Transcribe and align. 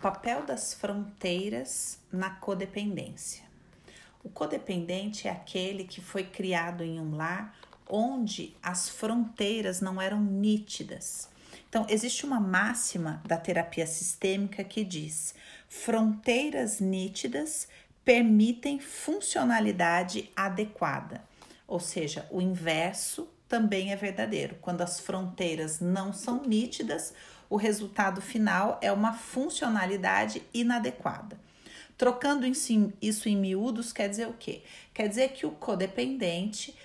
papel 0.00 0.44
das 0.44 0.74
fronteiras 0.74 1.98
na 2.12 2.30
codependência. 2.30 3.44
O 4.22 4.28
codependente 4.28 5.26
é 5.26 5.30
aquele 5.30 5.84
que 5.84 6.00
foi 6.00 6.24
criado 6.24 6.84
em 6.84 7.00
um 7.00 7.16
lar 7.16 7.54
onde 7.88 8.56
as 8.62 8.88
fronteiras 8.88 9.80
não 9.80 10.00
eram 10.00 10.20
nítidas. 10.20 11.28
Então, 11.68 11.86
existe 11.88 12.24
uma 12.24 12.40
máxima 12.40 13.22
da 13.26 13.36
terapia 13.36 13.86
sistêmica 13.86 14.62
que 14.62 14.84
diz: 14.84 15.34
fronteiras 15.68 16.80
nítidas 16.80 17.68
permitem 18.04 18.78
funcionalidade 18.78 20.30
adequada. 20.34 21.22
Ou 21.66 21.80
seja, 21.80 22.26
o 22.30 22.40
inverso 22.40 23.28
também 23.48 23.92
é 23.92 23.96
verdadeiro. 23.96 24.56
Quando 24.60 24.82
as 24.82 25.00
fronteiras 25.00 25.80
não 25.80 26.12
são 26.12 26.42
nítidas, 26.42 27.12
o 27.48 27.56
resultado 27.56 28.20
final 28.20 28.78
é 28.82 28.92
uma 28.92 29.12
funcionalidade 29.12 30.42
inadequada. 30.52 31.38
Trocando 31.96 32.46
isso 32.46 33.28
em 33.28 33.36
miúdos, 33.36 33.92
quer 33.92 34.08
dizer 34.08 34.28
o 34.28 34.34
quê? 34.34 34.62
Quer 34.94 35.08
dizer 35.08 35.30
que 35.30 35.44
o 35.44 35.50
codependente 35.50 36.76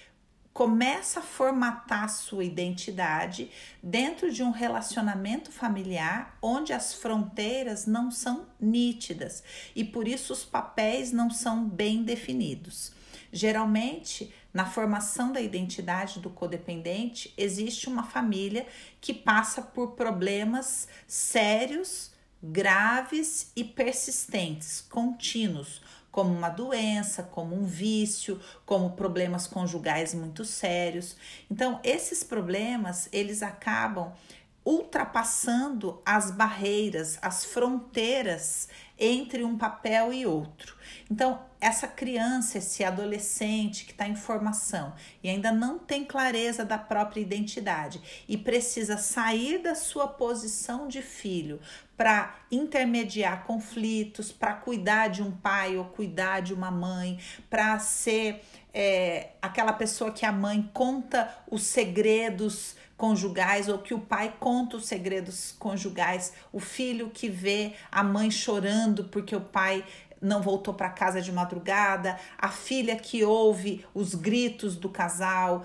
começa 0.53 1.19
a 1.19 1.23
formatar 1.23 2.09
sua 2.09 2.43
identidade 2.43 3.49
dentro 3.81 4.31
de 4.31 4.43
um 4.43 4.52
relacionamento 4.52 5.52
familiar 5.52 6.38
onde 6.41 6.71
as 6.71 6.93
fronteiras 6.93 7.88
não 7.88 8.11
são 8.11 8.45
nítidas 8.59 9.43
e 9.75 9.83
por 9.83 10.07
isso 10.07 10.31
os 10.31 10.45
papéis 10.45 11.11
não 11.11 11.30
são 11.31 11.67
bem 11.67 12.03
definidos. 12.03 12.91
Geralmente, 13.35 14.31
na 14.53 14.63
formação 14.63 15.31
da 15.31 15.41
identidade 15.41 16.19
do 16.19 16.29
codependente, 16.29 17.33
existe 17.35 17.89
uma 17.89 18.03
família 18.03 18.67
que 19.01 19.11
passa 19.11 19.59
por 19.59 19.93
problemas 19.93 20.87
sérios, 21.07 22.11
graves 22.43 23.51
e 23.55 23.63
persistentes, 23.63 24.81
contínuos, 24.81 25.81
como 26.11 26.31
uma 26.31 26.49
doença, 26.49 27.23
como 27.23 27.55
um 27.55 27.66
vício, 27.66 28.39
como 28.67 28.91
problemas 28.91 29.47
conjugais 29.47 30.13
muito 30.13 30.45
sérios. 30.45 31.17
Então, 31.49 31.80
esses 31.83 32.23
problemas, 32.23 33.09
eles 33.11 33.41
acabam 33.41 34.13
ultrapassando 34.63 36.02
as 36.05 36.30
barreiras, 36.30 37.17
as 37.19 37.43
fronteiras 37.45 38.69
entre 39.03 39.43
um 39.43 39.57
papel 39.57 40.13
e 40.13 40.25
outro. 40.25 40.77
Então, 41.11 41.39
essa 41.59 41.87
criança, 41.87 42.57
esse 42.57 42.83
adolescente 42.83 43.85
que 43.85 43.91
está 43.91 44.07
em 44.07 44.15
formação 44.15 44.93
e 45.21 45.29
ainda 45.29 45.51
não 45.51 45.77
tem 45.77 46.05
clareza 46.05 46.63
da 46.63 46.77
própria 46.77 47.21
identidade 47.21 48.01
e 48.27 48.37
precisa 48.37 48.97
sair 48.97 49.59
da 49.59 49.75
sua 49.75 50.07
posição 50.07 50.87
de 50.87 51.01
filho 51.01 51.59
para 51.97 52.35
intermediar 52.51 53.43
conflitos, 53.45 54.31
para 54.31 54.53
cuidar 54.53 55.09
de 55.09 55.21
um 55.21 55.31
pai 55.31 55.77
ou 55.77 55.85
cuidar 55.85 56.41
de 56.41 56.53
uma 56.53 56.71
mãe, 56.71 57.19
para 57.49 57.77
ser 57.79 58.41
é, 58.73 59.31
aquela 59.41 59.73
pessoa 59.73 60.11
que 60.11 60.25
a 60.25 60.31
mãe 60.31 60.69
conta 60.73 61.29
os 61.49 61.63
segredos 61.63 62.75
conjugais 63.03 63.67
ou 63.67 63.79
que 63.79 63.93
o 63.93 63.99
pai 63.99 64.33
conta 64.39 64.77
os 64.77 64.85
segredos 64.85 65.53
conjugais, 65.59 66.31
o 66.51 66.59
filho 66.59 67.09
que 67.09 67.27
vê 67.27 67.73
a 67.91 68.03
mãe 68.03 68.31
chorando 68.31 68.92
porque 69.05 69.33
o 69.33 69.41
pai 69.41 69.86
não 70.22 70.41
voltou 70.41 70.73
para 70.73 70.89
casa 70.89 71.22
de 71.22 71.31
madrugada, 71.31 72.17
a 72.38 72.49
filha 72.49 72.95
que 72.95 73.23
ouve 73.23 73.86
os 73.94 74.16
gritos 74.16 74.75
do 74.75 74.89
casal, 74.89 75.63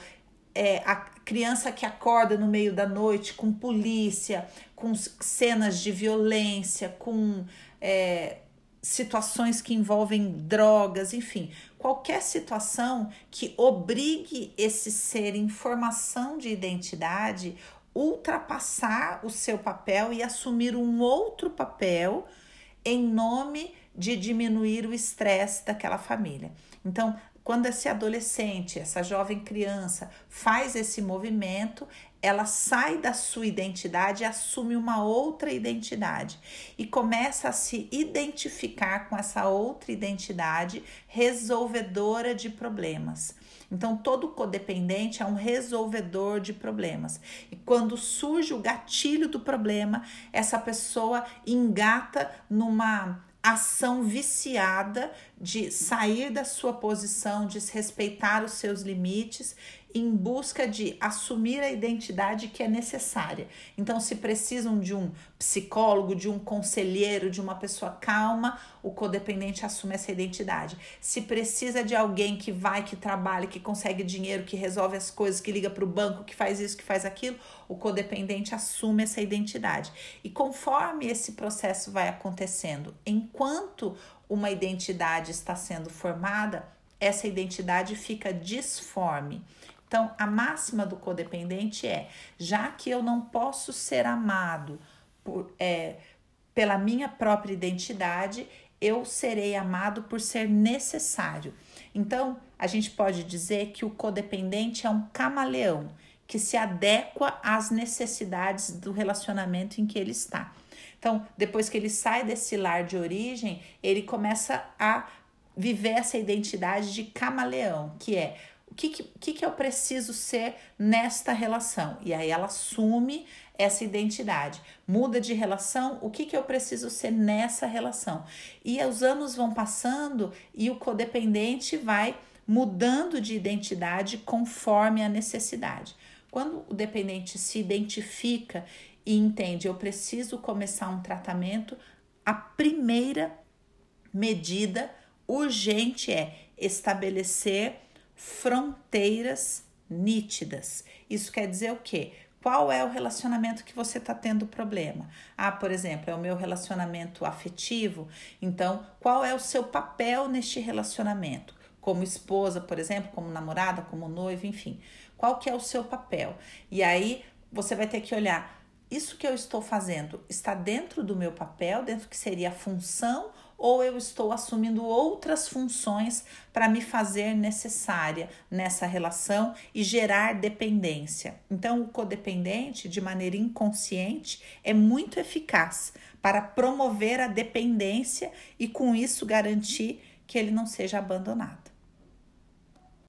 é, 0.55 0.79
a 0.85 0.97
criança 0.97 1.71
que 1.71 1.87
acorda 1.87 2.37
no 2.37 2.47
meio 2.47 2.73
da 2.73 2.87
noite 2.87 3.35
com 3.35 3.53
polícia, 3.53 4.49
com 4.75 4.95
cenas 4.95 5.81
de 5.81 5.93
violência, 5.93 6.89
com 6.99 7.45
é, 7.81 8.39
situações 8.83 9.61
que 9.61 9.75
envolvem 9.75 10.33
drogas, 10.33 11.13
enfim, 11.13 11.51
qualquer 11.79 12.23
situação 12.23 13.11
que 13.31 13.55
obrigue 13.57 14.53
esse 14.57 14.91
ser 14.91 15.35
em 15.35 15.49
formação 15.49 16.39
de 16.39 16.49
identidade 16.49 17.57
ultrapassar 17.95 19.21
o 19.25 19.31
seu 19.31 19.59
papel 19.59 20.13
e 20.13 20.23
assumir 20.23 20.77
um 20.77 21.01
outro 21.01 21.51
papel 21.51 22.27
em 22.85 23.03
nome 23.03 23.75
de 23.95 24.17
diminuir 24.17 24.87
o 24.87 24.95
estresse 24.95 25.67
daquela 25.67 25.99
família. 25.99 26.53
Então, 26.85 27.15
quando 27.49 27.65
esse 27.65 27.89
adolescente, 27.89 28.79
essa 28.79 29.03
jovem 29.03 29.41
criança 29.41 30.11
faz 30.29 30.77
esse 30.77 31.01
movimento, 31.01 31.89
ela 32.21 32.45
sai 32.45 32.99
da 32.99 33.15
sua 33.15 33.47
identidade 33.47 34.23
e 34.23 34.27
assume 34.27 34.77
uma 34.77 35.03
outra 35.03 35.51
identidade 35.51 36.39
e 36.77 36.85
começa 36.85 37.49
a 37.49 37.53
se 37.53 37.89
identificar 37.91 39.09
com 39.09 39.17
essa 39.17 39.49
outra 39.49 39.91
identidade 39.91 40.85
resolvedora 41.07 42.35
de 42.35 42.51
problemas. 42.51 43.35
Então, 43.73 43.97
todo 43.97 44.29
codependente 44.29 45.23
é 45.23 45.25
um 45.25 45.35
resolvedor 45.35 46.41
de 46.41 46.53
problemas. 46.53 47.19
E 47.51 47.57
quando 47.57 47.97
surge 47.97 48.53
o 48.53 48.61
gatilho 48.61 49.27
do 49.27 49.41
problema, 49.41 50.05
essa 50.35 50.59
pessoa 50.59 51.25
engata 51.47 52.31
numa 52.51 53.27
ação 53.43 54.05
viciada 54.05 55.13
de 55.41 55.71
sair 55.71 56.31
da 56.31 56.45
sua 56.45 56.73
posição, 56.73 57.47
desrespeitar 57.47 58.45
os 58.45 58.53
seus 58.53 58.83
limites 58.83 59.55
em 59.95 60.15
busca 60.15 60.69
de 60.69 60.97
assumir 61.01 61.61
a 61.61 61.71
identidade 61.71 62.49
que 62.49 62.63
é 62.63 62.69
necessária. 62.69 63.49
Então, 63.77 63.99
se 63.99 64.17
precisam 64.17 64.79
de 64.79 64.95
um 64.95 65.11
psicólogo, 65.39 66.15
de 66.15 66.29
um 66.29 66.39
conselheiro, 66.39 67.31
de 67.31 67.41
uma 67.41 67.55
pessoa 67.55 67.93
calma, 67.93 68.59
o 68.83 68.91
codependente 68.91 69.65
assume 69.65 69.95
essa 69.95 70.13
identidade. 70.13 70.77
Se 71.01 71.23
precisa 71.23 71.83
de 71.83 71.97
alguém 71.97 72.37
que 72.37 72.53
vai, 72.53 72.85
que 72.85 72.97
trabalha, 72.97 73.47
que 73.47 73.59
consegue 73.59 74.05
dinheiro, 74.05 74.45
que 74.45 74.57
resolve 74.57 74.97
as 74.97 75.11
coisas, 75.11 75.41
que 75.41 75.51
liga 75.51 75.71
para 75.71 75.85
o 75.85 75.89
banco, 75.89 76.25
que 76.25 76.35
faz 76.35 76.61
isso, 76.61 76.77
que 76.77 76.85
faz 76.85 77.05
aquilo, 77.05 77.39
o 77.67 77.75
codependente 77.75 78.55
assume 78.55 79.05
essa 79.05 79.21
identidade. 79.21 79.91
E 80.23 80.29
conforme 80.29 81.07
esse 81.07 81.33
processo 81.33 81.91
vai 81.91 82.09
acontecendo, 82.09 82.95
enquanto 83.07 83.97
uma 84.29 84.51
identidade 84.51 85.31
está 85.31 85.57
sendo 85.57 85.89
formada, 85.89 86.69
essa 87.01 87.27
identidade 87.27 87.95
fica 87.95 88.33
disforme. 88.33 89.43
Então, 89.89 90.15
a 90.19 90.27
máxima 90.27 90.85
do 90.85 90.97
codependente 90.97 91.87
é: 91.87 92.09
já 92.39 92.69
que 92.69 92.91
eu 92.91 93.03
não 93.03 93.23
posso 93.23 93.73
ser 93.73 94.07
amado 94.07 94.79
por, 95.25 95.51
é, 95.59 95.97
pela 96.55 96.77
minha 96.77 97.09
própria 97.09 97.55
identidade, 97.55 98.47
eu 98.81 99.05
serei 99.05 99.57
amado 99.57 100.03
por 100.03 100.21
ser 100.21 100.49
necessário. 100.49 101.55
Então, 101.95 102.39
a 102.59 102.67
gente 102.67 102.91
pode 102.91 103.25
dizer 103.25 103.73
que 103.73 103.85
o 103.85 103.91
codependente 103.91 104.87
é 104.87 104.91
um 104.91 105.07
camaleão 105.13 105.89
que 106.27 106.39
se 106.39 106.57
adequa 106.57 107.41
às 107.43 107.71
necessidades 107.71 108.71
do 108.71 108.93
relacionamento 108.93 109.81
em 109.81 109.87
que 109.87 109.99
ele 109.99 110.11
está. 110.11 110.53
Então, 110.99 111.27
depois 111.37 111.71
que 111.71 111.79
ele 111.79 111.89
sai 111.89 112.25
desse 112.25 112.57
lar 112.57 112.85
de 112.85 112.97
origem, 112.97 113.63
ele 113.83 114.03
começa 114.03 114.63
a 114.79 115.09
viver 115.57 115.91
essa 115.91 116.19
identidade 116.19 116.93
de 116.93 117.05
camaleão, 117.05 117.97
que 117.99 118.15
é 118.15 118.37
que, 118.79 118.91
que, 119.19 119.33
que 119.33 119.45
eu 119.45 119.51
preciso 119.51 120.13
ser 120.15 120.55
nesta 120.79 121.33
relação? 121.33 121.99
E 122.01 122.15
aí 122.15 122.31
ela 122.31 122.47
assume 122.47 123.27
essa 123.59 123.83
identidade, 123.83 124.63
muda 124.87 125.21
de 125.21 125.35
relação, 125.35 125.99
o 126.01 126.09
que, 126.09 126.25
que 126.25 126.37
eu 126.37 126.45
preciso 126.45 126.89
ser 126.89 127.11
nessa 127.11 127.67
relação? 127.67 128.25
E 128.65 128.81
os 128.85 129.03
anos 129.03 129.35
vão 129.35 129.53
passando 129.53 130.33
e 130.55 130.71
o 130.71 130.77
codependente 130.77 131.77
vai 131.77 132.17
mudando 132.47 133.21
de 133.21 133.35
identidade 133.35 134.19
conforme 134.19 135.03
a 135.03 135.09
necessidade. 135.09 135.97
Quando 136.31 136.65
o 136.69 136.73
dependente 136.73 137.37
se 137.37 137.59
identifica 137.59 138.65
e 139.05 139.17
entende, 139.17 139.67
eu 139.67 139.75
preciso 139.75 140.39
começar 140.39 140.89
um 140.89 141.03
tratamento, 141.03 141.77
a 142.25 142.33
primeira 142.33 143.37
medida 144.15 144.89
urgente 145.27 146.13
é 146.13 146.47
estabelecer 146.57 147.88
fronteiras 148.19 149.63
nítidas. 149.89 150.85
Isso 151.09 151.31
quer 151.31 151.47
dizer 151.47 151.71
o 151.71 151.77
quê? 151.77 152.13
Qual 152.43 152.71
é 152.71 152.85
o 152.85 152.91
relacionamento 152.91 153.65
que 153.65 153.75
você 153.75 153.99
está 153.99 154.13
tendo 154.13 154.45
problema? 154.45 155.09
Ah, 155.37 155.53
por 155.53 155.71
exemplo, 155.71 156.11
é 156.11 156.15
o 156.15 156.19
meu 156.19 156.37
relacionamento 156.37 157.25
afetivo. 157.25 158.09
Então, 158.43 158.85
qual 158.99 159.25
é 159.25 159.33
o 159.33 159.39
seu 159.39 159.63
papel 159.63 160.29
neste 160.29 160.59
relacionamento? 160.59 161.55
Como 161.81 162.03
esposa, 162.03 162.61
por 162.61 162.79
exemplo, 162.79 163.13
como 163.15 163.31
namorada, 163.31 163.83
como 163.83 164.09
noiva, 164.09 164.47
enfim. 164.47 164.81
Qual 165.17 165.39
que 165.39 165.49
é 165.49 165.55
o 165.55 165.61
seu 165.61 165.85
papel? 165.85 166.37
E 166.71 166.83
aí 166.83 167.25
você 167.53 167.77
vai 167.77 167.87
ter 167.87 168.01
que 168.01 168.15
olhar, 168.15 168.63
isso 168.91 169.17
que 169.17 169.27
eu 169.27 169.35
estou 169.35 169.63
fazendo 169.63 170.21
está 170.29 170.55
dentro 170.55 171.05
do 171.05 171.15
meu 171.15 171.33
papel, 171.33 171.85
dentro 171.85 172.09
que 172.09 172.17
seria 172.17 172.49
a 172.49 172.53
função 172.53 173.31
ou 173.59 173.83
eu 173.83 173.99
estou 173.99 174.33
assumindo 174.33 174.85
outras 174.85 175.49
funções 175.49 176.25
para 176.53 176.69
me 176.69 176.81
fazer 176.81 177.35
necessária 177.35 178.31
nessa 178.49 178.87
relação 178.87 179.53
e 179.75 179.83
gerar 179.83 180.35
dependência. 180.35 181.41
Então, 181.51 181.83
o 181.83 181.89
codependente, 181.89 182.89
de 182.89 183.01
maneira 183.01 183.37
inconsciente, 183.37 184.41
é 184.63 184.73
muito 184.73 185.19
eficaz 185.19 185.93
para 186.23 186.41
promover 186.41 187.21
a 187.21 187.27
dependência 187.27 188.31
e 188.59 188.69
com 188.69 188.95
isso 188.95 189.27
garantir 189.27 190.01
que 190.27 190.39
ele 190.39 190.53
não 190.53 190.67
seja 190.67 190.99
abandonado. 190.99 191.68